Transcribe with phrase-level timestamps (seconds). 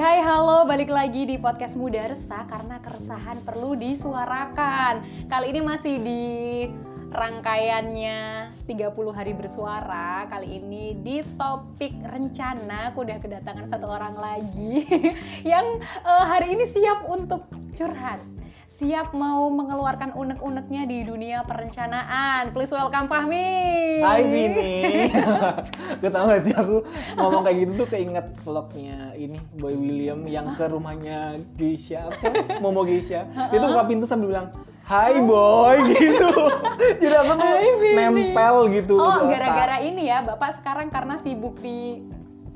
[0.00, 5.04] hai halo balik lagi di podcast Muda Resah karena keresahan perlu disuarakan.
[5.28, 6.24] Kali ini masih di
[7.12, 10.24] rangkaiannya 30 hari bersuara.
[10.24, 14.88] Kali ini di topik rencana aku udah kedatangan satu orang lagi
[15.52, 15.68] yang
[16.08, 17.44] uh, hari ini siap untuk
[17.76, 18.24] curhat
[18.80, 22.48] siap mau mengeluarkan unek-uneknya di dunia perencanaan.
[22.56, 24.00] Please welcome Fahmi.
[24.00, 25.12] Hai Vini.
[26.00, 26.80] Gue tau gak sih aku
[27.20, 32.56] ngomong kayak gitu tuh keinget vlognya ini Boy William yang ke rumahnya Geisha apa?
[32.64, 33.28] Momo Geisha.
[33.52, 34.48] Dia tuh buka pintu sambil bilang
[34.88, 36.32] Hai boy gitu.
[37.04, 37.52] Jadi aku tuh
[37.94, 38.96] nempel gitu.
[38.96, 42.02] Oh, gara-gara ini ya, Bapak sekarang karena sibuk di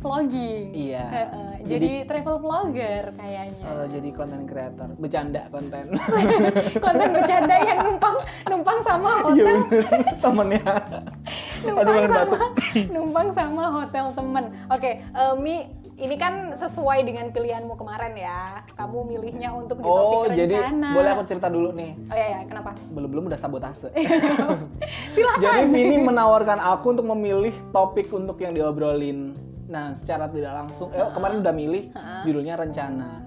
[0.02, 0.73] vlogging.
[0.74, 1.30] Iya.
[1.64, 3.64] Jadi, jadi travel vlogger kayaknya.
[3.64, 5.87] Uh, jadi konten creator, bercanda konten.
[6.84, 8.16] konten bercanda yang numpang
[8.52, 9.56] numpang sama iya, hotel.
[9.73, 10.74] Iya temennya.
[11.64, 12.37] numpang Aduh, sama
[12.95, 14.45] numpang sama hotel temen.
[14.68, 15.56] Oke, okay, uh, eh, Mi
[15.95, 18.66] ini kan sesuai dengan pilihanmu kemarin ya.
[18.74, 20.90] Kamu milihnya untuk di oh, topik jadi rencana.
[20.90, 21.90] boleh aku cerita dulu nih.
[22.10, 22.38] Oh iya, iya.
[22.45, 22.71] kenapa?
[22.90, 23.88] Belum belum udah sabotase.
[25.15, 25.40] Silakan.
[25.40, 29.32] Jadi Vini menawarkan aku untuk memilih topik untuk yang diobrolin
[29.68, 31.82] Nah, secara tidak langsung, eh, kemarin udah milih
[32.29, 33.24] judulnya rencana.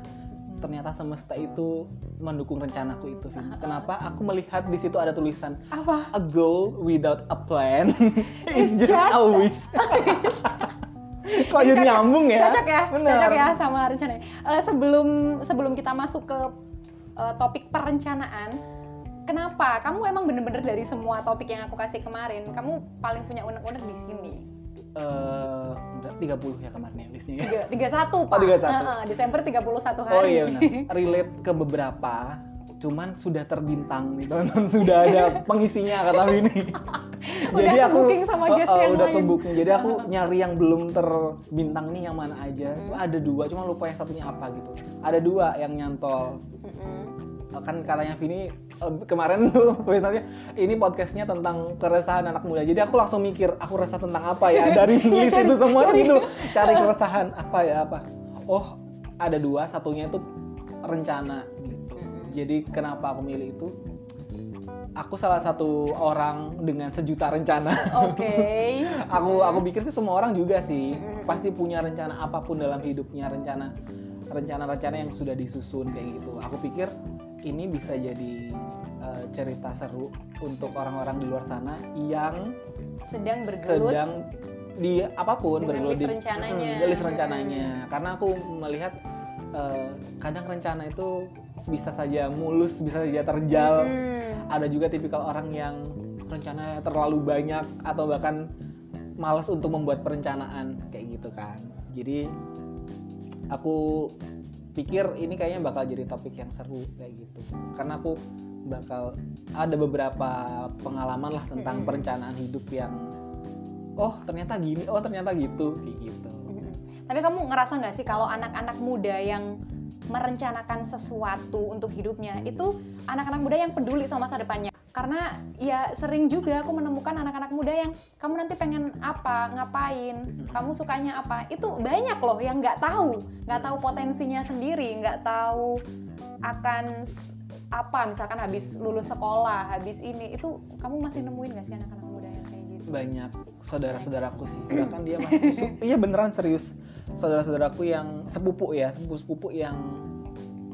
[0.57, 1.85] Ternyata semesta itu
[2.17, 3.53] mendukung rencanaku itu, Vin.
[3.61, 4.01] Kenapa?
[4.09, 6.09] Aku melihat di situ ada tulisan apa?
[6.17, 7.93] A goal without a plan
[8.57, 9.69] is just, just a wish.
[11.51, 12.49] Kok jadi nyambung ya?
[12.49, 13.11] Cocok ya, Bener.
[13.15, 14.13] cocok ya sama rencana.
[14.47, 15.07] Uh, sebelum
[15.43, 16.39] sebelum kita masuk ke
[17.19, 18.55] uh, topik perencanaan,
[19.27, 23.83] kenapa kamu emang bener-bener dari semua topik yang aku kasih kemarin, kamu paling punya unek-unek
[23.83, 24.33] di sini?
[24.97, 25.46] Uh,
[26.17, 27.63] 30 ya kemarin ya listnya ya?
[27.69, 28.35] 31 Pak.
[28.35, 28.65] Oh 31.
[28.65, 30.15] Uh, Desember 31 hari.
[30.17, 30.61] Oh iya benar.
[30.97, 32.15] Relate ke beberapa
[32.77, 36.55] cuman sudah terbintang nih teman sudah ada pengisinya kata ini
[37.57, 41.89] jadi aku sama guest uh, uh, udah ke booking jadi aku nyari yang belum terbintang
[41.89, 45.57] nih yang mana aja so, ada dua cuma lupa yang satunya apa gitu ada dua
[45.57, 46.96] yang nyantol mm -hmm.
[47.63, 48.49] Kan katanya Vini
[48.81, 50.03] uh, kemarin tuh voice
[50.57, 52.65] ini podcastnya tentang keresahan anak muda.
[52.65, 54.69] Jadi aku langsung mikir aku resah tentang apa ya?
[54.77, 56.17] Dari iya, list itu semua tuh itu.
[56.53, 57.99] Cari keresahan apa ya apa?
[58.45, 58.77] Oh
[59.17, 60.21] ada dua satunya itu
[60.85, 61.95] rencana gitu.
[62.33, 63.67] Jadi kenapa aku milih itu?
[64.97, 67.69] Aku salah satu orang dengan sejuta rencana.
[68.09, 68.17] Oke.
[68.17, 68.69] Okay.
[69.15, 73.29] aku aku pikir sih semua orang juga sih pasti punya rencana apa pun dalam hidupnya
[73.29, 73.73] rencana
[74.27, 76.31] rencana-rencana yang sudah disusun kayak gitu.
[76.43, 76.89] Aku pikir
[77.43, 78.49] ini bisa jadi
[79.01, 80.09] uh, cerita seru
[80.41, 82.53] untuk orang-orang di luar sana yang
[83.05, 84.11] sedang bergelut sedang
[84.77, 86.71] di apa pun dengan bergelut list di rencananya.
[86.77, 87.65] Hmm, list rencananya.
[87.65, 87.87] Hmm.
[87.89, 88.27] Karena aku
[88.61, 88.93] melihat
[89.57, 89.89] uh,
[90.21, 91.25] kadang rencana itu
[91.65, 93.73] bisa saja mulus, bisa saja terjal.
[93.83, 94.53] Hmm.
[94.53, 95.75] Ada juga tipikal orang yang
[96.29, 98.51] rencananya terlalu banyak atau bahkan
[99.17, 101.57] malas untuk membuat perencanaan kayak gitu kan.
[101.97, 102.29] Jadi
[103.49, 104.07] aku
[104.77, 107.41] pikir ini kayaknya bakal jadi topik yang seru kayak gitu
[107.73, 108.13] karena aku
[108.69, 109.17] bakal
[109.57, 110.29] ada beberapa
[110.85, 111.85] pengalaman lah tentang hmm.
[111.89, 112.93] perencanaan hidup yang
[113.97, 116.69] oh ternyata gini oh ternyata gitu kayak gitu hmm.
[117.09, 119.57] tapi kamu ngerasa nggak sih kalau anak-anak muda yang
[120.13, 122.77] merencanakan sesuatu untuk hidupnya itu
[123.09, 127.69] anak-anak muda yang peduli sama masa depannya karena ya sering juga aku menemukan anak-anak muda
[127.69, 131.45] yang kamu nanti pengen apa ngapain kamu sukanya apa.
[131.53, 133.21] Itu banyak loh yang nggak tahu.
[133.45, 135.77] Nggak tahu potensinya sendiri nggak tahu
[136.41, 137.05] akan
[137.69, 137.99] apa.
[138.09, 140.33] Misalkan habis lulus sekolah habis ini.
[140.33, 142.89] Itu kamu masih nemuin gak sih anak-anak muda yang kayak gitu?
[142.89, 143.31] Banyak.
[143.61, 144.61] Saudara-saudaraku sih.
[144.65, 146.73] Bahkan dia masih iya beneran serius.
[147.13, 149.77] Saudara-saudaraku yang sepupu ya sepupu-sepupu yang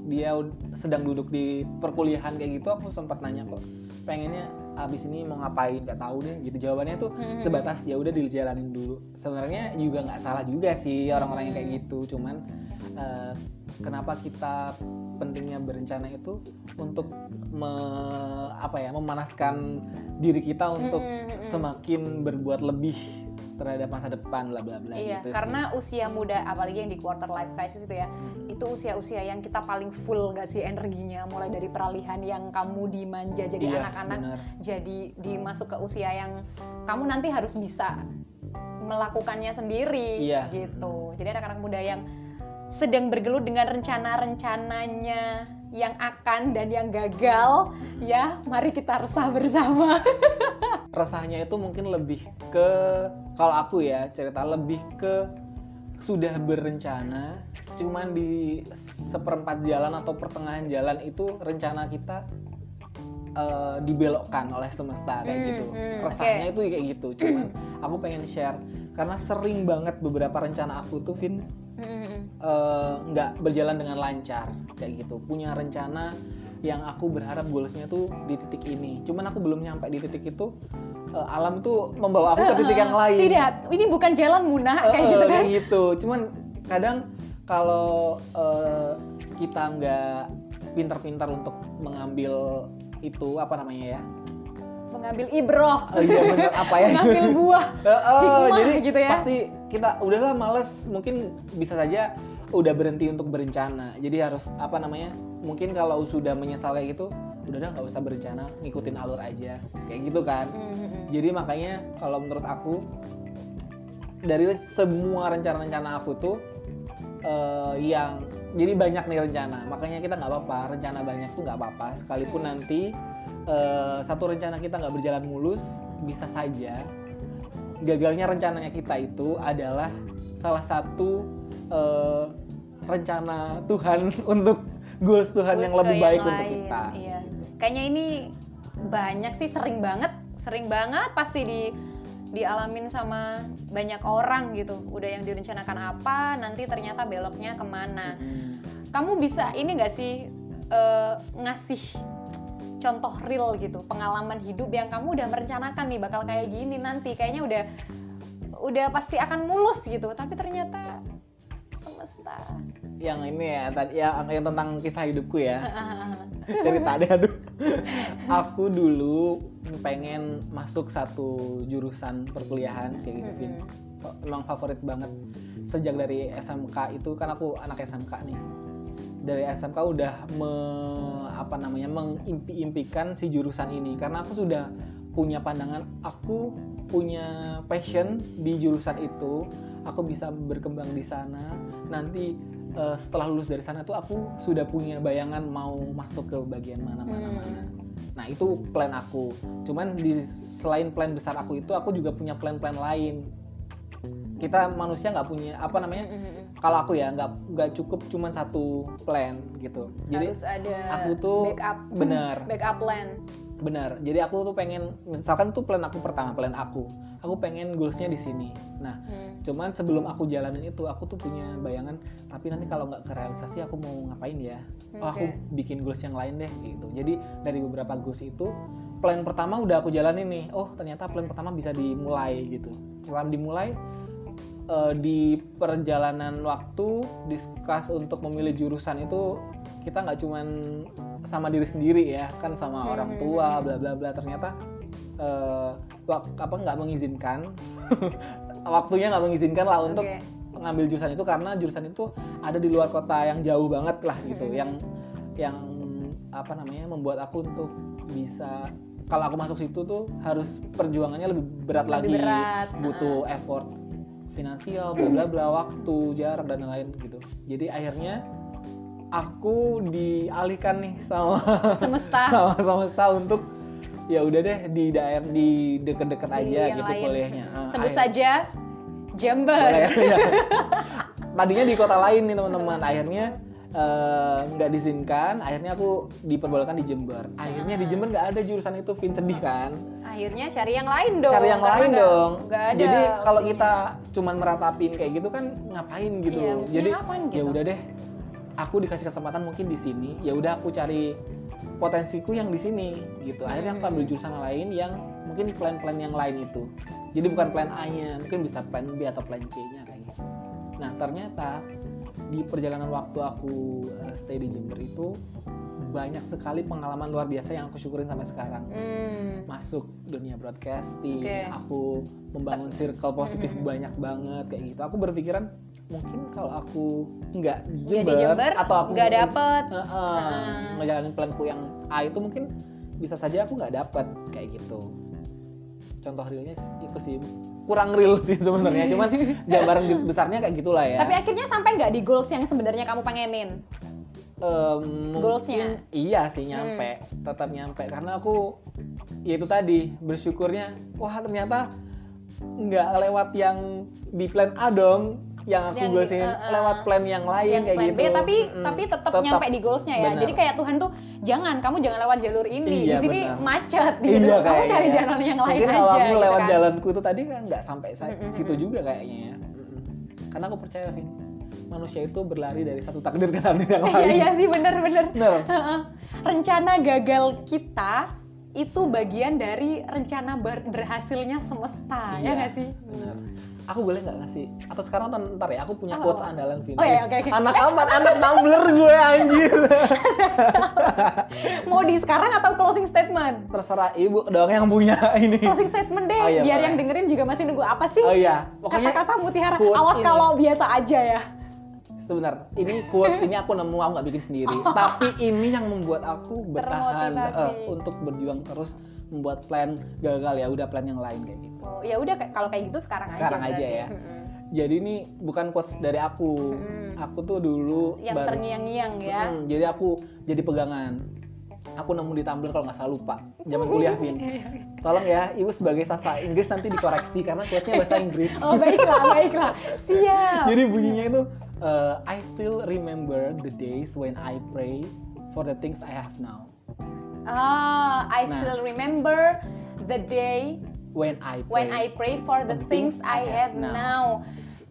[0.07, 0.35] dia
[0.75, 3.63] sedang duduk di perkuliahan kayak gitu aku sempat nanya kok
[4.03, 7.39] pengennya abis ini mau ngapain nggak tahu deh gitu jawabannya tuh hmm.
[7.45, 11.77] sebatas ya udah dijalanin dulu sebenarnya juga nggak salah juga sih orang-orang yang kayak hmm.
[11.77, 12.35] gitu cuman
[12.97, 13.33] uh,
[13.79, 14.73] kenapa kita
[15.21, 16.41] pentingnya berencana itu
[16.75, 17.07] untuk
[17.53, 17.73] me,
[18.59, 19.79] apa ya memanaskan
[20.19, 23.22] diri kita untuk hmm, semakin berbuat lebih
[23.55, 25.77] terhadap masa depan bla bla bla iya, gitu karena sih.
[25.77, 28.53] usia muda apalagi yang di quarter life crisis itu ya hmm.
[28.53, 33.45] itu usia-usia yang kita paling full gak sih energinya mulai dari peralihan yang kamu dimanja
[33.45, 34.19] jadi iya, anak-anak
[34.59, 36.31] jadi dimasuk ke usia yang
[36.89, 38.01] kamu nanti harus bisa
[38.83, 40.49] melakukannya sendiri iya.
[40.51, 42.01] gitu jadi anak-anak muda yang
[42.73, 49.97] sedang bergelut dengan rencana-rencananya yang akan dan yang gagal ya mari kita resah bersama
[50.93, 52.21] resahnya itu mungkin lebih
[52.53, 52.69] ke
[53.33, 55.25] kalau aku ya cerita lebih ke
[55.97, 57.41] sudah berencana
[57.79, 62.27] cuman di seperempat jalan atau pertengahan jalan itu rencana kita
[63.33, 66.53] uh, dibelokkan oleh semesta kayak hmm, gitu hmm, resahnya okay.
[66.53, 67.45] itu kayak gitu cuman
[67.81, 68.59] aku pengen share
[68.93, 71.41] karena sering banget beberapa rencana aku tuh Vin
[71.73, 72.29] Mm-mm.
[72.37, 76.13] eh, nggak berjalan dengan lancar kayak gitu punya rencana
[76.63, 79.03] yang aku berharap goalsnya tuh di titik ini.
[79.03, 80.55] Cuman aku belum nyampe di titik itu
[81.11, 83.19] eh, alam tuh membawa aku ke titik yang lain.
[83.19, 85.29] Tidak, ini bukan jalan munah Eh, kayak gitu kan.
[85.29, 85.83] kayak gitu.
[85.99, 86.19] Cuman
[86.65, 86.97] kadang
[87.43, 88.91] kalau eh,
[89.35, 90.19] kita nggak
[90.73, 92.65] pintar-pintar untuk mengambil
[93.03, 94.01] itu apa namanya ya?
[94.89, 96.47] Mengambil ibroh, Oh iya bener.
[96.55, 96.87] Apa ya?
[96.95, 97.65] Mengambil buah.
[97.83, 99.09] Eh, hikmah jadi gitu ya.
[99.11, 99.35] pasti
[99.67, 100.87] kita udahlah males.
[100.87, 101.15] Mungkin
[101.59, 102.15] bisa saja
[102.55, 103.99] udah berhenti untuk berencana.
[103.99, 105.11] Jadi harus apa namanya
[105.43, 107.11] mungkin kalau sudah menyesal kayak gitu
[107.43, 109.59] udah dah nggak usah berencana ngikutin alur aja
[109.91, 111.11] kayak gitu kan Mm-mm.
[111.11, 112.79] jadi makanya kalau menurut aku
[114.23, 116.35] dari semua rencana-rencana aku tuh
[117.27, 118.23] eh, yang
[118.55, 122.49] jadi banyak nih rencana makanya kita nggak apa-apa rencana banyak tuh nggak apa-apa sekalipun Hmm.
[122.55, 122.95] nanti
[123.43, 126.79] eh, satu rencana kita nggak berjalan mulus bisa saja
[127.83, 129.91] gagalnya rencananya kita itu adalah
[130.39, 131.27] salah satu
[131.67, 132.25] eh,
[132.87, 133.99] rencana Tuhan
[134.39, 134.63] untuk
[135.03, 137.19] goals Tuhan yang lebih baik yang untuk lain, kita Iya.
[137.59, 138.05] Kayaknya ini
[138.89, 141.61] banyak sih sering banget, sering banget pasti di
[142.33, 144.81] dialamin sama banyak orang gitu.
[144.89, 148.17] Udah yang direncanakan apa, nanti ternyata beloknya ke mana.
[148.17, 148.57] Hmm.
[148.89, 150.27] Kamu bisa ini nggak sih
[150.73, 151.83] eh, ngasih
[152.83, 157.41] contoh real gitu, pengalaman hidup yang kamu udah merencanakan nih bakal kayak gini nanti, kayaknya
[157.47, 157.63] udah
[158.59, 160.99] udah pasti akan mulus gitu, tapi ternyata
[162.05, 162.55] semesta.
[162.99, 165.59] yang ini ya tadi yang, yang tentang kisah hidupku ya.
[166.65, 167.33] Cerita deh aduh.
[168.27, 169.39] Aku dulu
[169.83, 173.53] pengen masuk satu jurusan perkuliahan kayak gitu Vin.
[174.23, 175.11] Emang favorit banget.
[175.63, 178.39] Sejak dari SMK itu kan aku anak SMK nih.
[179.23, 180.53] Dari SMK udah me,
[181.31, 183.95] apa namanya mengimpi-impikan si jurusan ini.
[183.95, 184.67] Karena aku sudah
[185.13, 186.51] punya pandangan aku
[186.89, 189.47] punya passion di jurusan itu
[189.83, 191.51] aku bisa berkembang di sana.
[191.87, 192.33] Nanti
[192.73, 197.03] eh, setelah lulus dari sana tuh aku sudah punya bayangan mau masuk ke bagian mana
[197.05, 197.37] mana Hmm.
[197.37, 197.61] mana
[198.13, 199.33] nah itu plan aku.
[199.65, 203.25] Cuman di selain plan besar aku itu aku juga punya plan-plan lain.
[204.37, 206.59] Kita manusia nggak punya apa namanya Mm-mm.
[206.61, 209.89] kalau aku ya nggak nggak cukup cuman satu plan gitu.
[210.13, 211.77] Jadi harus ada aku tuh backup.
[211.95, 213.07] bener backup plan
[213.63, 213.97] benar.
[214.03, 216.85] Jadi aku tuh pengen misalkan itu plan aku pertama plan aku.
[217.23, 218.51] Aku pengen goalsnya di sini.
[218.83, 219.39] Nah Hmm.
[219.43, 221.95] cuman sebelum aku jalanin itu aku tuh punya bayangan
[222.27, 224.59] tapi nanti kalau nggak kerealisasi aku mau ngapain ya?
[224.99, 226.87] Oh aku bikin goals yang lain deh gitu.
[226.91, 228.51] Jadi dari beberapa goals itu
[228.99, 230.45] plan pertama udah aku jalanin nih.
[230.51, 232.75] Oh ternyata plan pertama bisa dimulai gitu.
[233.07, 233.71] Setelah dimulai
[234.67, 239.39] eh, di perjalanan waktu diskus untuk memilih jurusan itu
[239.83, 240.47] kita nggak cuman
[241.23, 243.63] sama diri sendiri ya kan sama Hmm, orang hmm, tua hmm.
[243.63, 244.49] bla bla bla ternyata
[245.17, 245.69] eh,
[246.05, 247.39] wak- apa nggak mengizinkan
[248.65, 250.19] waktunya nggak mengizinkan lah untuk Oke.
[250.55, 252.03] ngambil jurusan itu karena jurusan itu
[252.39, 254.55] ada di luar kota yang jauh banget lah gitu Mhm.
[254.55, 254.71] yang
[255.35, 255.57] yang
[256.31, 257.69] apa namanya membuat aku untuk
[258.09, 258.71] bisa
[259.05, 263.67] kalau aku masuk situ tuh harus perjuangannya lebih berat Lebih lagi berat, butuh effort
[264.33, 268.25] finansial bla bla bla waktu jarak dan lain-lain gitu jadi akhirnya
[269.13, 271.37] aku dialihkan nih sama
[271.77, 272.21] semesta.
[272.33, 273.41] sama semesta untuk
[274.05, 275.47] ya udah deh di daerah di
[275.79, 277.03] deket-deket aja yang gitu lain.
[277.05, 277.45] kuliahnya.
[277.47, 278.29] Ah, sebut akhir- saja
[279.13, 279.61] Jember.
[279.63, 280.17] Boleh ya.
[281.37, 282.79] tadinya di kota lain nih teman-teman.
[282.81, 283.25] Akhirnya
[283.71, 285.33] eh, nggak diizinkan.
[285.39, 287.29] Akhirnya aku diperbolehkan di Jember.
[287.35, 287.89] Akhirnya di Ah.
[287.89, 288.91] Jember nggak ada jurusan itu.
[288.93, 289.71] Vin sedih kan?
[290.03, 292.31] Akhirnya cari yang lain dong cari yang lain nggak- dong.
[292.45, 293.71] nggak ada jadi kalau kita
[294.11, 296.37] cuman meratapin kayak gitu kan ngapain gitu?
[296.37, 296.99] Iya, jadi ya
[297.31, 297.49] gitu?
[297.49, 297.79] udah deh
[298.55, 301.13] aku dikasih kesempatan mungkin di sini ya udah aku cari
[301.77, 302.89] potensiku yang di sini
[303.23, 303.91] gitu akhirnya aku Hmm.
[303.93, 304.91] ambil jurusan lain yang
[305.25, 306.69] mungkin plan-plan yang lain itu
[307.13, 310.21] jadi bukan plan A-nya mungkin bisa plan B atau plan C-nya kayak gitu
[310.77, 311.61] nah ternyata
[312.29, 313.53] di perjalanan waktu aku
[313.99, 315.13] uh, stay di Jember itu
[315.93, 319.45] banyak sekali pengalaman luar biasa yang aku syukurin sampai sekarang Hmm.
[319.45, 321.45] masuk dunia broadcasting, Oke.
[321.51, 321.81] aku
[322.31, 323.61] membangun circle positif Mhm.
[323.61, 324.81] banyak banget kayak gitu.
[324.81, 325.51] Aku berpikiran
[325.87, 326.85] mungkin kalau aku
[327.33, 330.57] nggak di Jember, di Jember atau aku nggak dapet eh, eh, Heeh.
[330.79, 332.49] ngejalanin planku yang A itu mungkin
[332.97, 334.89] bisa saja aku nggak dapet kayak gitu.
[335.99, 337.15] Contoh realnya itu sih
[337.63, 339.07] kurang real sih sebenarnya, cuman
[339.51, 340.99] gambaran bes- besarnya kayak gitulah ya.
[340.99, 343.63] tapi akhirnya sampai nggak di goals yang sebenarnya kamu pengenin
[344.43, 345.79] Em, Goalsnya?
[345.87, 348.59] iya sih nyampe tetap nyampe karena aku
[349.23, 351.71] ya itu tadi bersyukurnya wah ternyata
[352.43, 356.77] nggak lewat yang di plan A dong yang aku Yang di- goalsin eh, eh, lewat
[356.81, 358.63] plan yang lain yang kayak plan gitu B tapi Mm-mm.
[358.63, 359.21] tapi tetap Tetap.
[359.21, 360.21] nyampe di goalsnya ya Benar.
[360.21, 360.89] jadi kayak Tuhan tuh
[361.21, 363.39] jangan kamu jangan lewat jalur ini Iya, di sini benar.
[363.41, 364.71] macet gitu iya kamu kayaknya.
[364.71, 366.49] cari jalan yang lain mungkin aja kalau aku gitu lewat kan.
[366.49, 369.35] jalanku itu tadi kan nggak sampai sa- Mm-mm, situ juga kayaknya ya
[370.29, 371.07] karena aku percaya Vin
[371.65, 374.09] manusia itu berlari dari satu takdir ke takdir yang Iya lain.
[374.11, 375.09] iya sih bener-bener.
[375.09, 375.41] Bener.
[375.43, 375.79] Heeh.
[376.21, 378.13] Rencana gagal kita
[378.53, 382.67] itu bagian dari rencana ber- berhasilnya semesta, ya Iya, nggak sih?
[382.85, 383.15] Bener.
[383.63, 384.45] Aku boleh nggak ngasih?
[384.67, 386.77] Atau sekarang ntar- ntar ya, aku punya Apa, quotes andalan Vina.
[386.77, 387.29] Oh, iya, oke, oke.
[387.31, 389.59] Anak amat, anak tumbler gue anjir.
[391.69, 393.49] Mau di sekarang atau closing statement?
[393.49, 395.39] Terserah ibu dong yang punya ini.
[395.39, 396.65] Closing statement deh, Oh, iya, biar boleh.
[396.67, 398.03] yang dengerin juga masih nunggu apa sih?
[398.03, 401.21] Oh iya, Kata-kata mutiara, awas kalau biasa aja ya.
[402.03, 404.55] Sebentar ini quotes ini aku nemu aku nggak bikin sendiri.
[404.79, 408.75] Tapi ini yang membuat aku bertahan eh, untuk berjuang terus
[409.07, 411.57] membuat plan gagal ya udah plan yang lain kayak gitu.
[411.63, 413.55] Oh, ya udah kalau kayak gitu sekarang, Sekarang aja.
[413.55, 413.87] aja ya.
[414.53, 416.57] Jadi ini bukan quotes dari aku.
[416.93, 419.21] Aku tuh dulu Yang terngiang-ngiang ya.
[419.33, 421.01] Mm, jadi aku jadi pegangan.
[421.73, 423.15] Aku nemu di Tumblr kalau nggak salah lupa
[423.49, 424.19] zaman kuliah Vin.
[424.83, 428.31] tolong ya ibu sebagai sastra Inggris nanti dikoreksi karena quotesnya bahasa Inggris.
[428.43, 429.51] Oh baiklah, baiklah.
[429.87, 430.43] Siap.
[430.51, 431.21] Jadi bunyinya itu
[431.63, 434.83] uh, I still remember the days when I pray
[435.33, 436.51] for the things I have now.
[437.25, 438.35] Ah, I Nah.
[438.43, 439.39] still remember
[439.87, 440.59] the day
[440.93, 441.49] When I pray.
[441.49, 444.21] when I pray for the things I have now.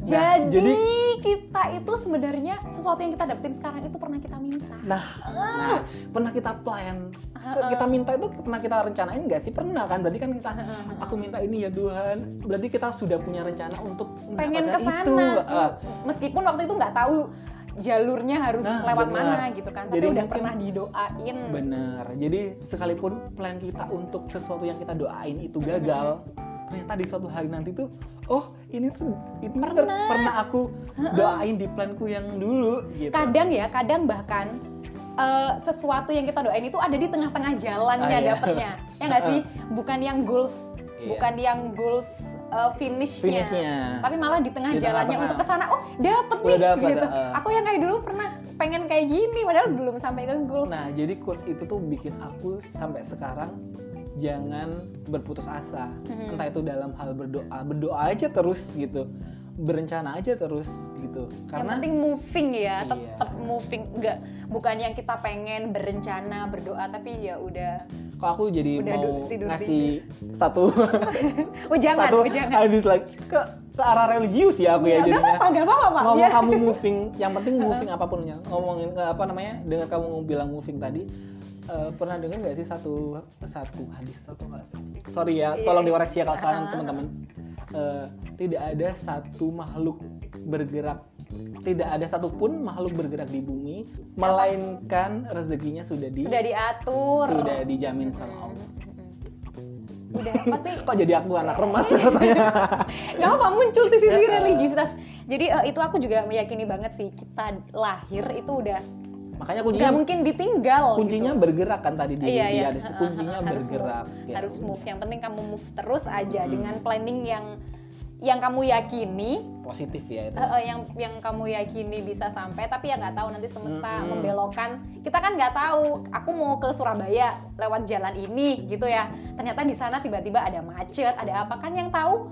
[0.02, 0.78] Nah, Jadi, jadi-
[1.22, 4.74] kita itu sebenarnya sesuatu yang kita dapetin sekarang itu pernah kita minta.
[4.82, 5.78] Nah, nah,
[6.10, 7.70] pernah kita plan, Heeh.
[7.70, 9.54] kita minta itu pernah kita rencanain nggak sih?
[9.54, 10.02] Pernah kan?
[10.02, 10.50] Berarti kan kita,
[10.98, 12.42] aku minta ini ya Tuhan.
[12.42, 15.26] Berarti kita sudah punya rencana untuk Pengen ke sana.
[15.46, 15.70] Ah,
[16.02, 17.30] Meskipun waktu itu nggak tahu
[17.78, 19.24] jalurnya harus Nah, lewat benar.
[19.24, 19.86] mana gitu kan.
[19.86, 21.36] Tapi Jadi udah mungkin- pernah didoain.
[21.48, 22.04] Bener.
[22.18, 26.26] Jadi sekalipun plan kita untuk sesuatu yang kita doain itu gagal,
[26.66, 27.86] ternyata di suatu hari nanti tuh,
[28.26, 30.08] oh ini tuh ini ter- Pernah.
[30.08, 30.60] pernah aku
[31.12, 33.12] doain di planku yang dulu gitu.
[33.12, 34.56] Kadang ya, kadang bahkan
[35.14, 38.28] eh, sesuatu yang kita doain itu ada di tengah-tengah jalannya Ah, iya.
[38.32, 38.70] dapetnya.
[38.96, 39.38] Ya nggak sih?
[39.70, 40.56] Bukan yang goals,
[40.96, 41.08] Iya.
[41.12, 42.08] bukan yang goals
[42.48, 43.44] eh, finishnya.
[43.44, 43.76] Finishnya.
[44.00, 45.24] Tapi malah di tengah Di jalannya tengah-tengah.
[45.26, 47.06] untuk ke sana, oh dapet Udah nih dapet, gitu.
[47.06, 47.30] eh.
[47.34, 50.68] Aku yang kayak dulu pernah pengen kayak gini, padahal belum sampai ke goals.
[50.68, 53.52] Nah, jadi quotes itu tuh bikin aku sampai sekarang
[54.14, 54.68] jangan
[55.04, 55.88] berputus asa.
[56.04, 56.32] Mhm.
[56.32, 59.08] Entah itu dalam hal berdoa, berdoa aja terus gitu.
[59.54, 61.28] Berencana aja terus gitu.
[61.28, 62.76] yang Karena penting moving ya, Iya.
[62.86, 63.82] tetap moving.
[63.92, 67.84] Enggak, bukan yang kita pengen berencana berdoa, tapi ya udah.
[68.14, 69.86] kok aku jadi Udah mau du- tidur ngasih
[70.32, 70.70] satu
[71.74, 72.54] Oh jangan, satu oh jangan.
[72.56, 73.40] hadis lagi ke
[73.72, 75.42] ke arah religius ya aku ya Nggak jadinya.
[75.42, 76.02] nggak apa-apa, Pak.
[76.06, 80.06] ngomong Biar- kamu moving yang penting moving apa pun ya ngomongin apa namanya dengar kamu
[80.22, 81.02] bilang moving tadi
[81.72, 84.68] eh, pernah dengar nggak sih satu satu hadis atau nggak
[85.08, 85.64] sorry ya Iya.
[85.64, 86.70] tolong dikoreksi ya kalau salah Ah.
[86.70, 87.06] teman-teman.
[87.72, 90.04] Eh, tidak ada satu makhluk
[90.44, 91.00] bergerak
[91.62, 97.24] tidak ada satupun makhluk bergerak di bumi melainkan rezekinya sudah di Sudah diatur.
[97.24, 98.66] sudah dijamin sama Allah.
[100.12, 101.88] Udah pasti kok jadi aku anak remas?
[102.04, 102.44] Katanya
[103.16, 104.90] nggak apa muncul sisi-sisi religiusitas.
[105.24, 108.80] Jadi eh, itu aku juga meyakini banget sih kita lahir itu udah
[109.42, 110.84] makanya nggak kuncinya mungkin ditinggal.
[110.94, 111.42] kuncinya gitu.
[111.42, 112.66] bergerak kan tadi di, Iya, iya.
[112.70, 114.82] Heeh, kuncinya harus bergerak move, Ya harus move.
[114.84, 116.52] Yang penting kamu move terus aja Hmm.
[116.52, 117.46] dengan planning yang
[118.22, 122.70] yang kamu yakini, positif ya itu eh, yang yang kamu yakini bisa sampai.
[122.70, 124.08] Tapi ya nggak tahu nanti semesta Mm-mm.
[124.14, 124.70] membelokkan.
[125.02, 126.06] Kita kan nggak tahu.
[126.08, 129.10] Aku mau ke Surabaya lewat jalan ini gitu ya.
[129.34, 132.30] Ternyata di sana tiba-tiba ada macet, ada apa kan yang tahu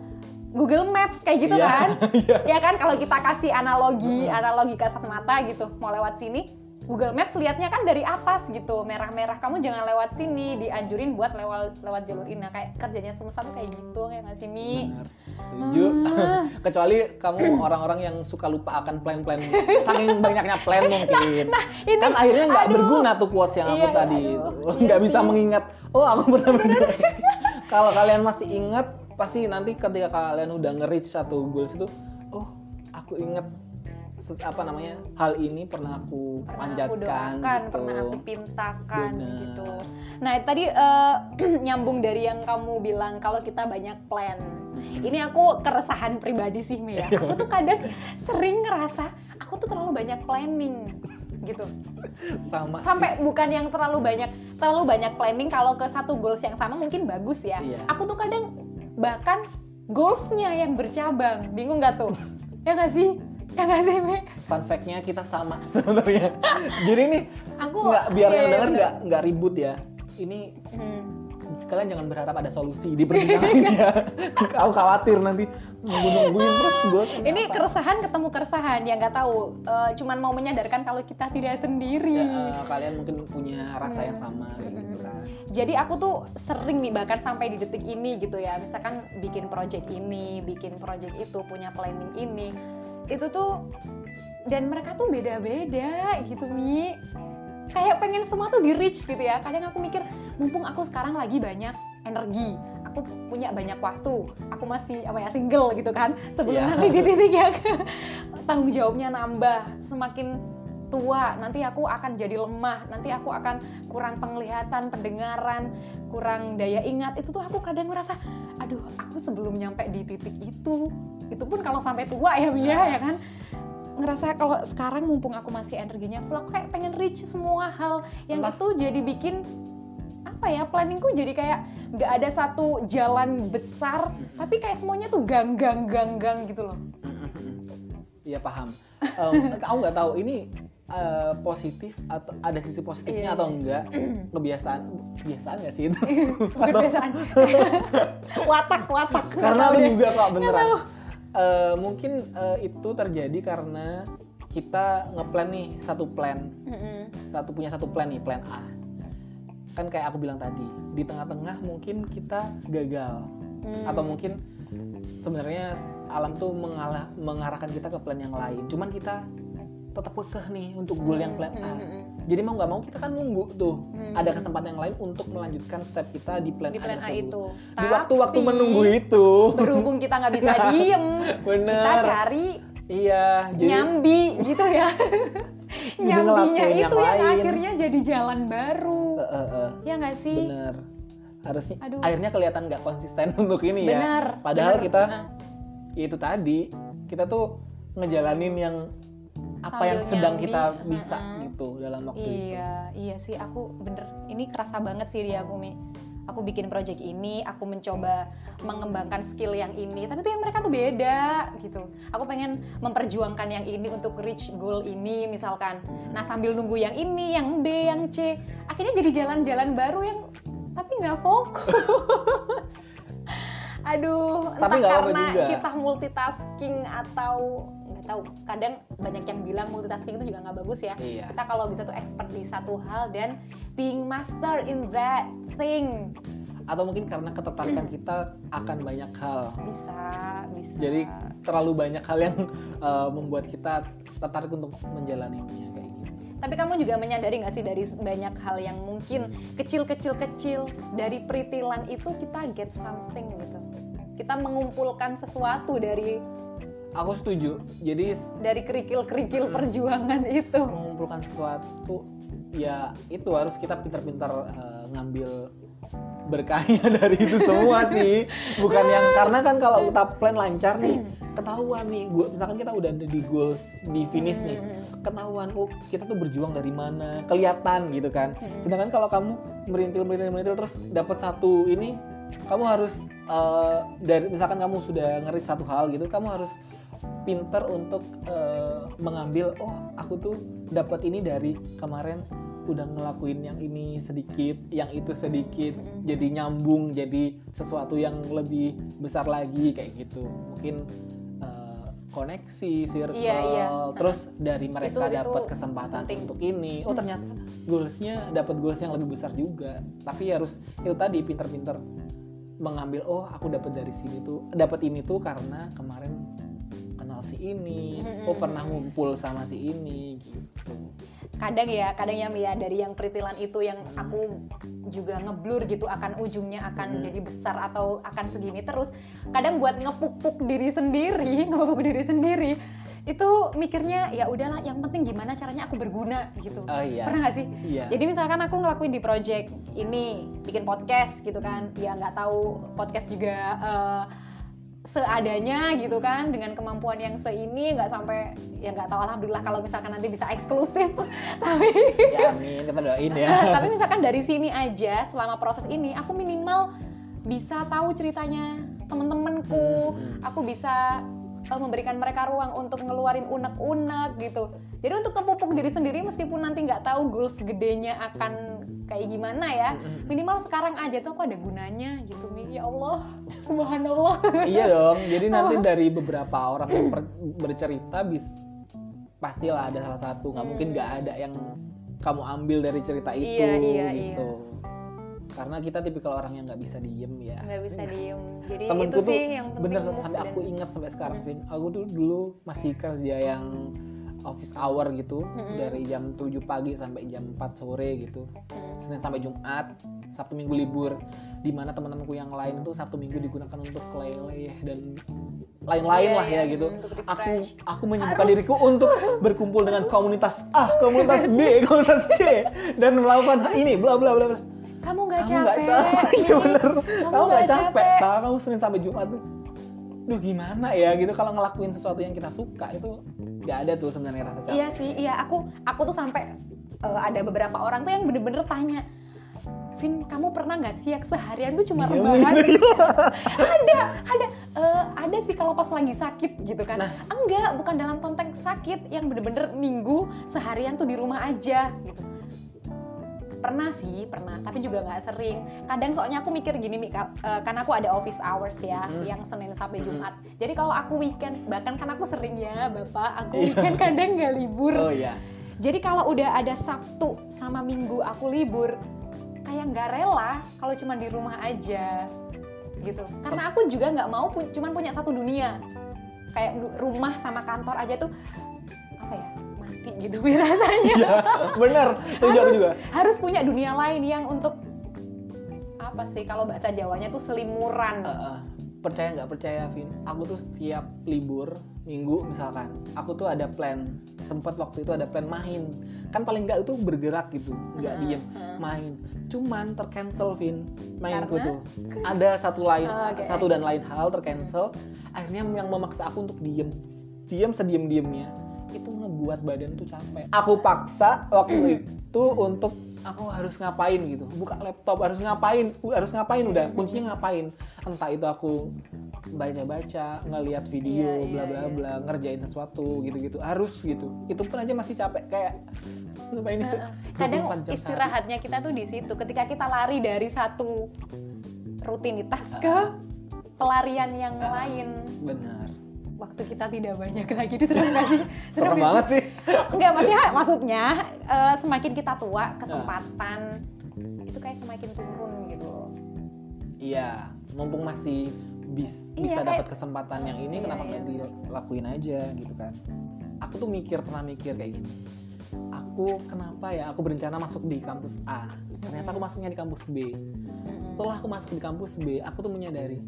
[0.51, 1.89] Google Maps kayak gitu Iya, kan?
[2.23, 2.37] iya.
[2.45, 4.35] ya kan kalau kita kasih analogi Hmm.
[4.37, 6.55] analogi kasat mata gitu mau lewat sini
[6.91, 11.79] Google Maps lihatnya kan dari atas gitu merah-merah kamu jangan lewat sini dianjurin buat lewat
[11.81, 15.07] lewat jalur ini Nah, kayak kerjanya semesta tuh kayak gitu kayak nggak sih Mi Benar,
[15.15, 15.85] setuju.
[16.09, 16.43] Ah.
[16.67, 19.39] Kecuali kamu orang-orang yang suka lupa akan plan-plan,
[19.87, 21.47] saking banyaknya plan mungkin.
[21.85, 24.51] ini kan akhirnya nggak berguna tuh quotes yang aku Iya, tadi aduh, itu.
[24.51, 25.27] iya Nggak bisa sih.
[25.31, 25.65] mengingat.
[25.93, 26.59] Oh aku pernah.
[27.73, 31.87] Kalau kalian masih ingat, pasti nanti ketika kalian udah nge-reach satu goals itu,
[32.31, 32.51] oh
[32.91, 33.47] aku inget
[34.41, 37.73] apa namanya hal ini pernah aku pernah aku panjatkan doakan gitu.
[37.73, 39.33] pernah aku pintakan Benar.
[39.39, 39.69] gitu
[40.19, 41.15] nah tadi eh,
[41.67, 44.39] nyambung dari yang kamu bilang kalau kita banyak plan
[44.71, 45.03] Mhm.
[45.05, 47.85] ini aku keresahan pribadi sih Mi ya aku tuh kadang
[48.17, 50.89] sering ngerasa aku tuh terlalu banyak planning
[51.43, 51.69] gitu
[52.49, 53.21] sama sampai sih.
[53.21, 57.45] bukan yang terlalu banyak terlalu banyak planning kalau ke satu goals yang sama mungkin bagus
[57.45, 57.77] ya Iya.
[57.89, 58.57] aku tuh kadang
[58.97, 59.45] bahkan
[59.87, 62.17] goalsnya yang bercabang bingung nggak tuh
[62.63, 63.21] ya nggak sih
[63.51, 64.19] ya nggak sih Mi?
[64.45, 66.35] fun fact-nya kita sama sebenarnya.
[66.83, 67.23] Jadi nih
[67.57, 69.75] aku nggak biar iya, yang iya, denger nggak nggak ribut ya.
[70.15, 70.41] Ini
[70.71, 71.03] Hmm.
[71.61, 73.91] kalian jangan berharap ada solusi di perbincangan ini ya.
[74.57, 75.47] Aku khawatir nanti
[75.81, 77.05] nunggu-nungguin terus gue.
[77.31, 82.27] ini keresahan ketemu keresahan ya nggak tahu eh, cuman mau menyadarkan kalau kita tidak sendiri
[82.27, 85.23] Ya, eh, kalian mungkin punya rasa yang sama gitu kan.
[85.49, 89.87] jadi aku tuh sering nih bahkan sampai di detik ini gitu ya misalkan bikin project
[89.87, 92.51] ini bikin project itu punya planning ini
[93.11, 93.67] itu tuh
[94.49, 96.97] dan mereka tuh beda-beda gitu Mi.
[97.71, 99.39] Kayak pengen semua tuh di reach gitu ya.
[99.39, 100.03] Kadang aku mikir
[100.43, 102.59] mumpung aku sekarang lagi banyak energi
[102.91, 106.19] aku punya banyak waktu aku masih apa ya single gitu kan.
[106.35, 106.71] Sebelum Iya.
[106.75, 107.55] nanti di titik yang
[108.51, 110.43] tanggung jawabnya nambah semakin
[110.91, 115.71] tua nanti aku akan jadi lemah nanti aku akan kurang penglihatan pendengaran
[116.11, 117.15] kurang daya ingat.
[117.23, 118.19] Itu tuh aku kadang ngerasa
[118.59, 120.91] aduh aku sebelum nyampe di titik itu
[121.31, 123.15] itu pun kalau sampai tua ya Mia ya kan
[124.01, 128.41] ngerasa kalau sekarang mumpung aku masih energinya full aku kayak pengen reach semua hal yang
[128.41, 128.57] Entah.
[128.57, 129.45] itu jadi bikin
[130.25, 131.59] apa ya planningku jadi kayak
[131.97, 134.09] nggak ada satu jalan besar
[134.41, 136.77] tapi kayak semuanya tuh gang gang gang gang gitu loh
[138.21, 138.71] Iya paham.
[139.03, 139.33] Em,
[139.65, 140.47] aku nggak tahu ini
[140.93, 143.55] eh, positif atau ada sisi positifnya Iya, atau iya.
[143.59, 143.83] enggak
[144.37, 144.81] kebiasaan
[145.25, 146.01] kebiasaan nggak sih itu?
[146.71, 147.11] kebiasaan
[148.51, 150.67] watak watak Karena aku juga kok beneran.
[151.31, 154.03] Eh, mungkin eh, itu terjadi karena
[154.51, 157.07] kita ngeplan nih satu plan, Mm-mm.
[157.23, 158.67] satu punya satu plan nih plan A.
[159.79, 160.67] Kan kayak aku bilang tadi
[160.99, 163.23] di tengah-tengah mungkin kita gagal
[163.61, 163.85] Hmm.
[163.85, 164.41] atau mungkin
[165.21, 165.77] sebenarnya
[166.09, 168.65] alam tuh mengalah, mengarahkan kita ke plan yang lain.
[168.73, 169.21] Cuman kita
[169.93, 171.77] tetap kekeh nih untuk goal yang plan A.
[171.77, 172.00] Hmm, hmm, hmm.
[172.31, 174.15] Jadi mau nggak mau kita kan nunggu tuh Hmm.
[174.15, 177.27] ada kesempatan yang lain untuk melanjutkan step kita di plan, di plan A tersebut.
[177.27, 177.43] itu
[177.75, 179.27] Di waktu-waktu menunggu itu.
[179.53, 181.05] berhubung kita nggak bisa diem
[181.43, 181.75] Bener.
[181.75, 182.47] kita cari
[182.87, 184.91] Iya, jadi nyambi gitu ya
[186.01, 190.75] nyambinya itu yang yang, akhirnya jadi jalan baru Eh, eh, eh, ya nggak sih bener.
[191.41, 192.01] Harusnya Aduh.
[192.01, 194.35] akhirnya kelihatan nggak konsisten untuk ini ya.
[194.41, 194.85] Padahal benar.
[194.85, 195.25] kita Nah,
[195.91, 196.71] Ya itu tadi
[197.07, 197.59] kita tuh
[197.95, 198.77] ngejalanin yang
[199.61, 200.45] apa Sambil yang sedang nyambi.
[200.45, 201.40] kita bisa Heeh.
[201.61, 202.57] Gitu dalam waktu itu.
[202.57, 205.77] iya iya sih aku bener ini kerasa banget sih di aku mi
[206.25, 208.33] aku bikin project ini aku mencoba
[208.65, 211.85] mengembangkan skill yang ini tapi tuh yang mereka tuh beda gitu
[212.17, 215.85] aku pengen memperjuangkan yang ini untuk reach goal ini misalkan
[216.17, 218.41] nah sambil nunggu yang ini yang B yang C
[218.73, 220.19] akhirnya jadi jalan-jalan baru yang
[220.73, 222.73] tapi nggak fokus
[223.91, 225.45] aduh Tapi entah karena juga.
[225.57, 227.65] kita multitasking atau
[228.11, 231.31] tahu kadang banyak yang bilang multitasking itu juga nggak bagus ya Iya.
[231.31, 233.39] kita kalau bisa tuh expert di satu hal dan
[233.73, 236.11] being master in that thing
[236.67, 239.51] Atau mungkin karena ketertarikan kita akan banyak hal.
[239.65, 239.99] bisa
[240.55, 241.03] bisa Jadi
[241.43, 242.37] terlalu banyak hal yang
[242.79, 243.83] eh, membuat kita
[244.19, 246.07] tertarik untuk menjalaninya kayak gitu.
[246.39, 251.89] tapi kamu juga menyadari nggak sih dari banyak hal yang mungkin kecil-kecil kecil dari peritilan
[251.89, 253.59] itu kita get something gitu
[254.15, 256.21] kita mengumpulkan sesuatu dari
[256.91, 257.63] Aku setuju.
[257.81, 259.55] Jadi dari kerikil-kerikil Hmm.
[259.55, 262.03] perjuangan itu mengumpulkan sesuatu
[262.51, 265.55] ya itu harus kita pintar-pintar eh, ngambil
[266.27, 268.27] berkahnya dari itu semua sih
[268.59, 270.99] bukan yang karena kan kalau kita plan lancar nih
[271.35, 274.83] ketahuan nih gua misalkan kita udah ada di goals di finish nih Hmm.
[275.07, 278.59] ketahuan oh kita tuh berjuang dari mana kelihatan gitu kan Hmm.
[278.59, 279.31] sedangkan kalau kamu
[279.71, 281.95] merintil merintil merintil terus dapat satu ini
[282.51, 286.51] kamu harus eh, dari misalkan kamu sudah ngerit satu hal gitu kamu harus
[287.25, 290.35] pinter untuk eh, mengambil oh aku tuh
[290.69, 292.23] dapat ini dari kemarin
[292.65, 296.07] udah ngelakuin yang ini sedikit yang itu sedikit Mhm.
[296.07, 300.85] jadi nyambung jadi sesuatu yang lebih besar lagi kayak gitu mungkin
[301.41, 303.67] eh, koneksi circle Iya, iya.
[303.97, 306.19] terus dari mereka dapat kesempatan penting.
[306.25, 307.27] untuk ini oh ternyata
[307.65, 311.81] goalsnya dapat goals yang lebih besar juga tapi harus itu tadi pinter-pinter
[312.61, 316.13] mengambil oh aku dapat dari sini tuh dapat ini tuh karena kemarin
[317.21, 318.01] kenal si ini.
[318.25, 318.41] Oh Mm-mm.
[318.41, 320.73] pernah ngumpul sama si ini gitu.
[321.37, 324.45] Kadang ya kadang ya Mia dari yang peritilan itu yang aku
[324.93, 327.05] juga ngeblur gitu akan ujungnya akan Hmm.
[327.05, 328.93] jadi besar atau akan segini terus.
[329.33, 332.53] Kadang buat ngepupuk diri sendiri ngepupuk diri sendiri
[333.09, 336.69] itu mikirnya ya udahlah yang penting gimana caranya aku berguna gitu.
[336.69, 337.09] Oh iya.
[337.09, 337.47] Pernah nggak sih?
[337.65, 337.85] Iya.
[337.89, 343.09] Jadi misalkan aku ngelakuin di project ini bikin podcast gitu kan ya nggak tahu podcast
[343.09, 344.03] juga eh,
[344.89, 348.33] seadanya gitu kan dengan kemampuan yang seini nggak sampai
[348.65, 350.89] ya nggak tahu alhamdulillah kalau misalkan nanti bisa eksklusif.
[351.45, 351.69] Tapi
[352.17, 353.29] ya amin kita doain ya.
[353.61, 356.73] Tapi misalkan dari sini aja selama proses ini aku minimal
[357.29, 358.57] bisa tahu ceritanya
[358.89, 359.93] temen-temenku.
[359.93, 360.25] Hmm.
[360.25, 361.05] aku bisa
[361.45, 364.49] eh, memberikan mereka ruang untuk ngeluarin unek-unek gitu
[364.81, 368.33] jadi untuk kepupuk diri sendiri meskipun nanti nggak tahu goals gedenya akan
[368.85, 370.09] kayak gimana ya Mm-mm.
[370.09, 372.49] minimal sekarang aja tuh aku ada gunanya gitu Mi.
[372.51, 373.07] Ya Allah
[373.47, 374.19] subhanallah.
[374.45, 376.87] Iya dong jadi nanti dari beberapa orang yang
[377.37, 378.27] bercerita bis
[379.17, 380.33] pastilah ada salah satu.
[380.33, 380.75] Nggak mungkin Hmm.
[380.75, 381.33] nggak ada yang
[382.01, 384.29] kamu ambil dari cerita itu Iya, iya, gitu.
[385.31, 387.39] Karena kita tipikal orang yang nggak bisa diem ya.
[387.39, 388.21] Nggak bisa diem.
[388.49, 391.27] Jadi Temenku itu sih yang penting bener move sampai aku ingat sampai sekarang Hmm.
[391.29, 391.39] Vin.
[391.47, 393.45] Aku tuh dulu masih kerja yang
[394.23, 395.57] office hour gitu Mm-mm.
[395.57, 398.25] dari jam 7 pagi sampai jam 4 sore gitu.
[398.77, 399.77] Senin sampai Jumat
[400.11, 400.97] Sabtu Minggu libur
[401.41, 404.97] di mana teman-temanku yang lain itu Sabtu Minggu digunakan untuk leleh dan
[405.61, 406.67] lain-lain Iya, lah ya iya, gitu
[407.05, 407.31] aku
[407.63, 408.33] aku menyibukkan Harus.
[408.33, 414.17] diriku untuk berkumpul dengan komunitas A komunitas B komunitas C dan melakukan ini bla bla
[414.17, 414.41] bla bla
[414.81, 415.61] Kamu nggak capek?
[415.61, 416.65] capek iya Nih, bener
[417.05, 418.01] Kamu nggak capek capek?
[418.03, 419.21] tahu kamu Senin sampai Jumat tuh
[420.09, 424.25] duh gimana ya gitu kalau ngelakuin sesuatu yang kita suka itu nggak ada tuh sebenarnya
[424.33, 426.35] rasa capek Iya sih, iya aku aku tuh sampai
[426.81, 428.81] eh, ada beberapa orang tuh yang bener-bener tanya,
[429.77, 432.35] Vin, kamu pernah nggak sih yang seharian tuh cuma Iya, rebahan?
[432.37, 432.75] iya.
[433.39, 436.83] ada, ada, Eh, ada sih kalau pas lagi sakit gitu kan.
[436.83, 436.91] Nah.
[437.07, 442.03] Enggak, bukan dalam konteks sakit, yang bener-bener minggu seharian tuh di rumah aja gitu.
[443.41, 445.41] Pernah sih, pernah, tapi juga nggak sering.
[445.65, 449.03] Kadang soalnya aku mikir gini, Mi, eh, kan aku ada office hours ya, Mhm.
[449.09, 449.81] yang Senin sampai.
[449.81, 450.13] Jumat.
[450.37, 453.45] Jadi kalau aku weekend, bahkan kan aku sering ya, Bapak, aku Iya.
[453.57, 454.75] weekend kadang nggak libur.
[454.77, 455.17] oh iya
[455.61, 458.81] Jadi kalau udah ada Sabtu sama Minggu aku libur,
[459.45, 462.09] kayak nggak rela kalau cuma di rumah aja,
[462.81, 463.05] gitu.
[463.21, 465.61] Karena aku juga nggak mau pu cuman punya satu dunia,
[466.33, 468.09] kayak rumah sama kantor aja tuh
[469.81, 470.95] mati gitu rasanya.
[470.97, 471.15] Iya,
[471.57, 471.89] bener.
[472.13, 472.71] Itu aku juga.
[472.93, 474.61] Harus punya dunia lain yang untuk
[475.81, 478.05] apa sih kalau bahasa Jawanya tuh selimuran.
[478.05, 478.39] Eh, eh,
[478.85, 479.89] percaya nggak percaya, Vin?
[480.05, 481.57] Aku tuh setiap libur
[481.89, 483.89] minggu misalkan, aku tuh ada plan.
[484.21, 485.73] Sempat waktu itu ada plan main.
[486.13, 488.57] Kan paling nggak itu bergerak gitu, nggak Heeh, diem, heeh.
[488.61, 488.93] main.
[489.33, 490.69] Cuman tercancel, Vin.
[491.01, 491.47] Mainku Karena?
[491.49, 491.57] tuh.
[492.05, 493.23] Ada satu lain, Oh, oke.
[493.25, 494.69] satu dan lain hal tercancel.
[495.17, 496.69] Akhirnya yang memaksa aku untuk diem,
[497.27, 500.25] diem sediem-diemnya itu ngebuat badan tuh capek.
[500.33, 506.45] Aku paksa waktu itu untuk aku harus ngapain gitu buka laptop harus ngapain harus ngapain
[506.45, 507.49] udah kuncinya ngapain
[507.89, 508.53] entah itu aku
[509.33, 511.69] baca-baca ngelihat video Iya, iya, bla bla iya.
[511.73, 515.55] bla ngerjain sesuatu gitu-gitu harus gitu itu pun aja masih capek kayak
[516.29, 516.91] kenapa ini Heeh.
[517.17, 517.77] Kadang 24 jam sehari?
[517.77, 519.13] istirahatnya kita tuh di situ.
[519.13, 520.89] Ketika kita lari dari satu
[521.85, 522.77] rutinitas ke
[523.59, 524.89] pelarian yang lain.
[525.21, 525.69] benar
[526.21, 528.21] Waktu kita tidak banyak lagi itu serem nggak sih?
[528.53, 529.23] serem banget sih.
[529.73, 530.85] Enggak, maksudnya, maksudnya
[531.25, 533.65] eh, semakin kita tua, kesempatan
[534.23, 535.89] itu kayak semakin turun gitu loh.
[536.79, 538.33] iya mumpung masih
[538.71, 541.29] bis- Iya, bisa kayak- dapat kesempatan yang ini Iya, kenapa iya, nggak bener.
[541.45, 542.73] dilakuin aja gitu kan?
[543.41, 544.93] Aku tuh mikir pernah mikir kayak gini.
[545.69, 548.49] Aku kenapa ya aku berencana masuk di kampus A.
[548.79, 550.13] Ternyata aku masuknya di kampus B.
[550.87, 553.01] Setelah aku masuk di kampus B aku tuh menyadari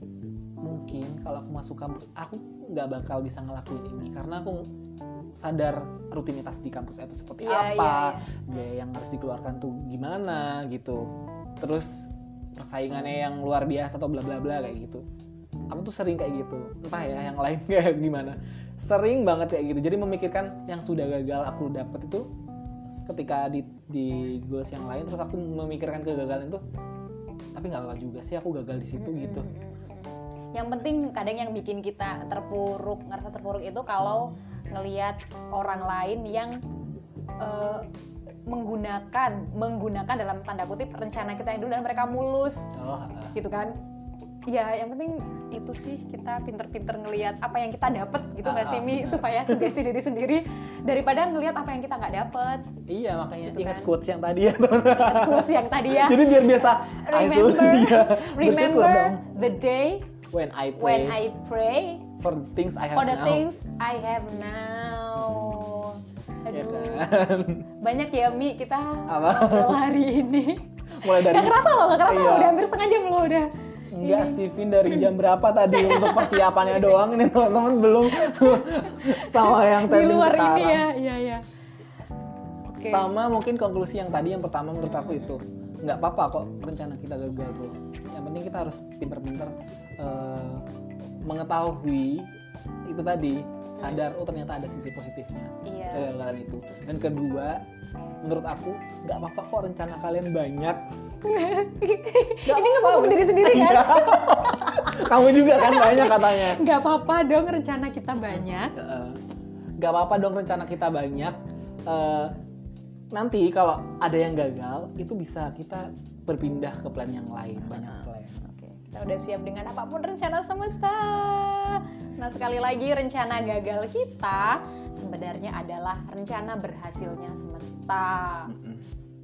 [0.54, 2.36] mungkin kalau aku masuk kampus A, aku
[2.72, 4.64] nggak bakal bisa ngelakuin ini karena aku
[5.32, 5.80] sadar
[6.12, 8.10] rutinitas di kampus itu seperti Iya, apa iya, iya.
[8.52, 11.08] biaya yang harus dikeluarkan tuh gimana gitu.
[11.56, 12.08] Terus
[12.52, 15.00] persaingannya yang luar biasa atau bla bla bla kayak gitu.
[15.72, 16.58] Aku tuh sering kayak gitu.
[16.84, 18.36] Entah ya yang lain kayak gimana.
[18.76, 19.80] Sering banget kayak gitu.
[19.88, 22.28] Jadi memikirkan yang sudah gagal aku dapat itu
[23.08, 26.60] ketika di di goals yang lain terus aku memikirkan kegagalan itu
[27.52, 29.42] tapi nggak apa juga sih aku gagal di situ gitu.
[30.52, 34.36] Yang penting kadang yang bikin kita terpuruk, ngerasa terpuruk itu kalau
[34.68, 35.16] ngelihat
[35.48, 36.50] orang lain yang
[37.34, 37.80] eh,
[38.42, 43.06] menggunakan menggunakan dalam tanda kutip rencana kita yang dulu dan mereka mulus oh ah.
[43.32, 43.70] gitu kan.
[44.42, 45.22] Ya, yang penting
[45.54, 48.94] itu sih kita pinter-pinter ngelihat apa yang kita dapat gitu nggak Ah, sih ah, Mi
[48.98, 49.06] benar.
[49.06, 50.36] supaya sugesti diri sendiri
[50.82, 52.58] daripada ngelihat apa yang kita nggak dapat.
[52.90, 53.84] iya makanya Gitu ingat kan.
[53.86, 56.06] quotes yang tadi ya Ingat quotes yang tadi ya.
[56.12, 56.70] jadi biar biasa
[57.06, 58.00] Remember, iya,
[58.34, 58.94] remember
[59.38, 59.86] the day
[60.32, 61.80] when I pray when I pray
[62.18, 65.20] for the things I have for the now things I have now.
[66.42, 67.38] ya Aduh, kan
[67.86, 68.74] banyak ya Mi kita
[69.06, 69.30] Apa?
[69.38, 70.44] ngobrol hari ini.
[71.02, 72.22] mulai dari Gak kerasa loh, gak kerasa Iya.
[72.22, 73.46] loh, udah hampir setengah jam loh udah.
[73.92, 78.06] Enggak sih Vin dari jam berapa tadi untuk persiapannya doang ini teman-teman belum
[79.34, 80.56] sama yang Di trending luar sekarang.
[80.56, 81.38] ini ya, iya iya.
[82.66, 82.88] Oke.
[82.88, 85.36] Sama mungkin konklusi yang tadi yang pertama menurut aku itu
[85.78, 87.70] nggak apa-apa kok rencana kita gagal tuh.
[88.10, 89.48] Yang penting kita harus pinter-pinter
[89.98, 90.54] eh,
[91.22, 92.22] mengetahui
[92.88, 93.34] itu tadi
[93.72, 95.88] sadar oh ternyata ada sisi positifnya Iya.
[95.92, 96.56] kegagalan itu.
[96.84, 97.48] Dan kedua
[98.22, 98.70] menurut aku
[99.08, 100.76] nggak apa-apa kok rencana kalian banyak.
[102.42, 103.70] Nggak ini ngepupuk diri sendiri kan?
[103.70, 103.82] Iya.
[105.10, 106.50] Kamu juga kan banyak katanya.
[106.66, 108.70] Gak apa-apa dong rencana kita banyak.
[108.74, 109.08] Heeh.
[109.78, 111.34] Gak apa-apa dong rencana kita banyak.
[111.86, 112.26] Eh,
[113.14, 115.94] nanti kalau ada yang gagal, itu bisa kita
[116.26, 118.22] berpindah ke plan yang lain, banyak plan.
[118.92, 120.92] Kita udah siap dengan apa pun rencana semesta.
[122.20, 124.60] Nah, sekali lagi rencana gagal kita
[124.92, 128.44] sebenarnya adalah rencana berhasilnya semesta.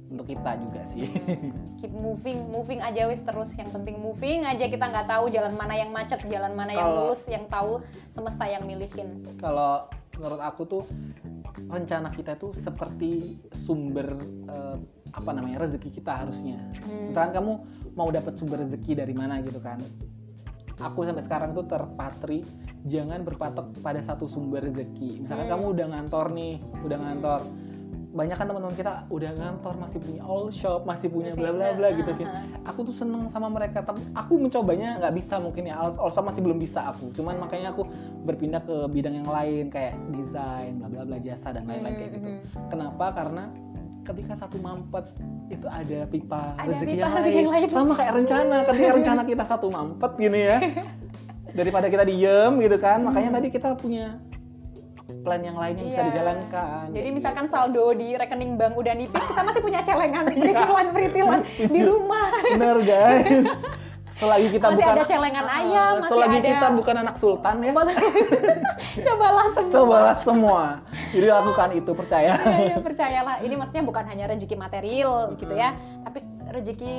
[0.09, 1.05] Untuk kita juga sih.
[1.85, 3.53] Keep moving, moving aja wis terus.
[3.61, 7.13] Yang penting moving aja kita nggak tahu jalan mana yang macet, jalan mana yang Kalau-
[7.13, 9.21] lurus, yang tahu semesta yang milihin.
[9.37, 9.85] kalau
[10.17, 10.83] menurut aku tuh
[11.67, 14.15] rencana kita itu seperti sumber
[14.47, 14.77] eh,
[15.11, 16.61] apa namanya rezeki kita harusnya.
[16.85, 17.09] Hmm.
[17.11, 17.53] Misalkan kamu
[17.97, 19.81] mau dapat sumber rezeki dari mana gitu kan.
[20.79, 22.47] Aku sampai sekarang tuh terpatri
[22.87, 25.27] jangan berpatok pada satu sumber rezeki.
[25.27, 25.53] Misalkan Hmm.
[25.59, 26.55] kamu udah ngantor nih,
[26.87, 27.41] udah ngantor.
[28.09, 31.93] Banyak kan teman-teman kita udah ngantor masih punya all shop, masih punya bla bla bla
[31.93, 32.25] gitu Vin.
[32.25, 32.41] uh.
[32.65, 33.85] Aku tuh seneng sama mereka.
[33.85, 35.77] Tapi aku mencobanya nggak bisa mungkin ya.
[35.77, 37.13] All, shop masih belum bisa aku.
[37.13, 37.85] Cuman makanya aku
[38.25, 42.27] berpindah ke bidang yang lain kayak desain, bla bla bla jasa dan lain-lain kayak gitu.
[42.33, 42.41] Hmm,
[42.73, 43.05] Kenapa?
[43.13, 43.43] Karena
[44.09, 45.05] ketika satu mampet
[45.53, 47.37] itu ada pipa Ada rezeki pipa yang, rezeki lain.
[47.45, 47.67] yang lain.
[47.69, 48.57] Sama kayak rencana.
[48.65, 50.57] Ketika rencana kita satu mampet gini ya.
[51.57, 53.05] Daripada kita diem gitu kan.
[53.05, 54.17] Makanya tadi kita punya
[55.17, 56.07] plan yang lain yang bisa Iya.
[56.09, 56.85] dijalankan.
[56.89, 57.53] Jadi misalkan gitu.
[57.53, 60.35] saldo di rekening bank udah nipis, kita masih punya celengan Iya.
[60.35, 62.27] peritilan-peritilan di rumah.
[62.47, 63.47] bener guys.
[64.09, 67.55] Selagi kita Masih bukan ada celengan Ah, ayam, masih selagi ada kita bukan anak sultan
[67.61, 67.71] ya,
[69.05, 69.71] Cobalah semua.
[69.71, 70.63] cobalah semua.
[71.09, 72.33] Jadi lakukan itu percaya.
[72.35, 73.35] Iya, iya, percayalah.
[73.39, 75.71] Ini maksudnya bukan hanya rezeki material gitu ya,
[76.03, 76.19] tapi
[76.51, 76.93] rezeki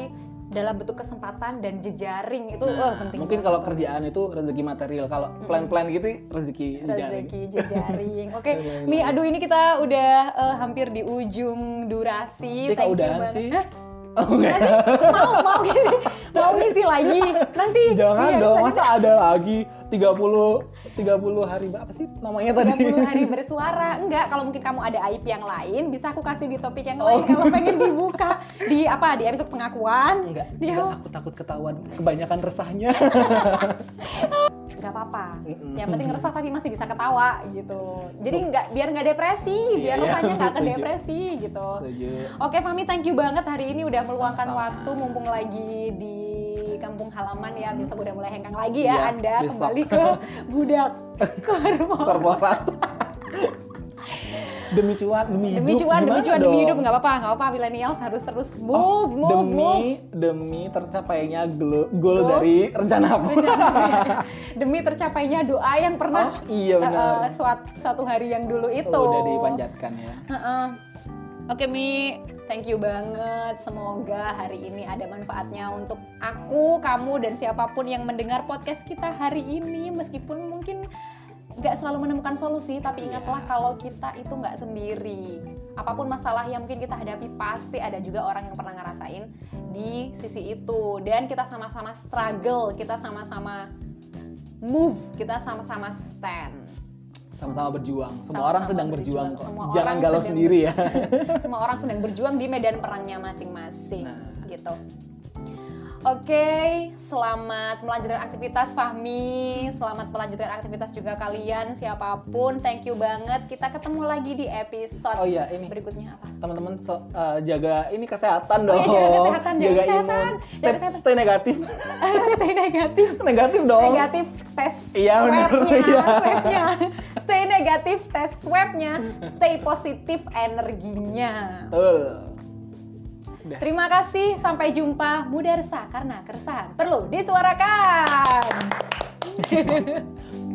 [0.50, 3.18] dalam bentuk kesempatan dan jejaring itu Nah, oh, penting.
[3.22, 3.46] mungkin banget.
[3.46, 8.28] kalau kerjaan itu rezeki material, kalau plan-plan gitu rezeki rezeki jejaring.
[8.38, 8.86] Oke, Jejaring.
[8.90, 12.74] Mi, aduh ini kita udah eh, hampir di ujung durasi.
[12.74, 13.48] Kok Thank you udahan sih?
[14.20, 14.60] Oh enggak.
[15.10, 15.96] mau mau ngisi
[16.30, 17.20] mau ngisi lagi
[17.52, 21.02] nanti Jangan iya, dong, masa ada lagi 30 30
[21.42, 22.70] hari berapa sih namanya tadi?
[22.78, 26.56] 30 hari bersuara enggak kalau mungkin kamu ada aib yang lain bisa aku kasih di
[26.56, 27.08] topik yang Oh.
[27.08, 28.30] lain kalau pengen dibuka
[28.60, 30.48] di apa di episode pengakuan enggak,
[30.94, 32.90] aku takut ketahuan kebanyakan resahnya.
[34.80, 35.26] nggak apa-apa
[35.76, 40.04] yang penting resah tapi masih bisa ketawa gitu jadi nggak biar nggak depresi biar iya,
[40.08, 42.10] rasanya nggak ke depresi gitu Setuju.
[42.40, 44.64] Oke Fami, thank you banget hari ini udah meluangkan Sama-sama.
[44.64, 46.16] waktu mumpung lagi di
[46.80, 47.70] kampung halaman ya.
[47.76, 49.52] Besok udah mulai hengkang lagi ya Iya, Anda besok.
[49.52, 50.04] kembali ke
[50.52, 50.90] budak
[52.00, 52.60] korporat.
[54.70, 55.82] Demi cuan, demi, Demi hidup.
[55.84, 57.46] cuan, demi cuan, demi hidup nggak apa-apa, nggak apa-apa.
[57.96, 59.98] Harus terus Oh, move, move, demi move.
[60.12, 61.50] demi tercapainya
[61.92, 63.30] goal dari rencana aku.
[64.54, 67.26] demi tercapainya doa yang oh pernah iya eh, benar.
[67.26, 68.90] eh, suat- suatu hari yang dulu itu.
[68.90, 70.14] Oh, udah dipanjatkan ya.
[70.28, 70.66] Heeh.
[71.48, 72.14] Oke Mi,
[72.46, 73.58] thank you banget.
[73.58, 79.10] Semoga hari ini ada manfaatnya untuk aku, kamu, dan siapa pun yang mendengar podcast kita
[79.10, 79.90] hari ini.
[79.90, 80.86] Meskipun mungkin
[81.56, 83.18] nggak selalu menemukan solusi, tapi Iya.
[83.18, 85.42] ingatlah kalau kita itu nggak sendiri.
[85.74, 89.24] Apa pun masalah yang mungkin kita hadapi, pasti ada juga orang yang pernah ngerasain
[89.70, 90.82] di sisi itu.
[91.00, 93.70] Dan kita sama-sama struggle, kita sama-sama
[94.60, 96.54] move, kita sama-sama stand.
[97.32, 98.20] Sama-sama berjuang.
[98.20, 99.28] Semua Sama-sama orang sedang berjuang.
[99.32, 99.46] berjuang, kok.
[99.48, 100.72] Semua Jangan galau sedang sendiri ya.
[101.44, 104.44] semua orang sedang berjuang di medan perangnya masing-masing Nah.
[104.44, 104.72] gitu.
[106.00, 106.48] Oke,
[106.96, 112.56] selamat melanjutkan aktivitas Fahmi, selamat melanjutkan aktivitas juga kalian siapa pun.
[112.56, 113.44] Thank you banget.
[113.46, 116.24] Kita ketemu lagi di episode Oh iya, ini berikutnya apa?
[116.40, 118.80] teman-teman so- eh, jaga ini kesehatan Oh dong.
[118.80, 120.32] iya, jaga kesehatan, jaga jaga kesehatan, imun.
[120.40, 120.96] jaga Stay, kesehatan.
[120.96, 121.56] stay negatif.
[122.32, 123.08] Stay negatif.
[123.20, 123.92] negatif dong.
[123.92, 125.46] Negatif tes Iya, swabnya,
[125.84, 126.00] Iya.
[126.16, 126.64] swabnya.
[127.20, 128.92] Stay negatif tes swabnya,
[129.28, 131.32] stay positif energinya.
[131.68, 132.29] Betul.
[133.40, 133.58] Udah.
[133.58, 135.24] Terima kasih, sampai jumpa.
[135.28, 138.44] Muda resah karena keresahan perlu disuarakan.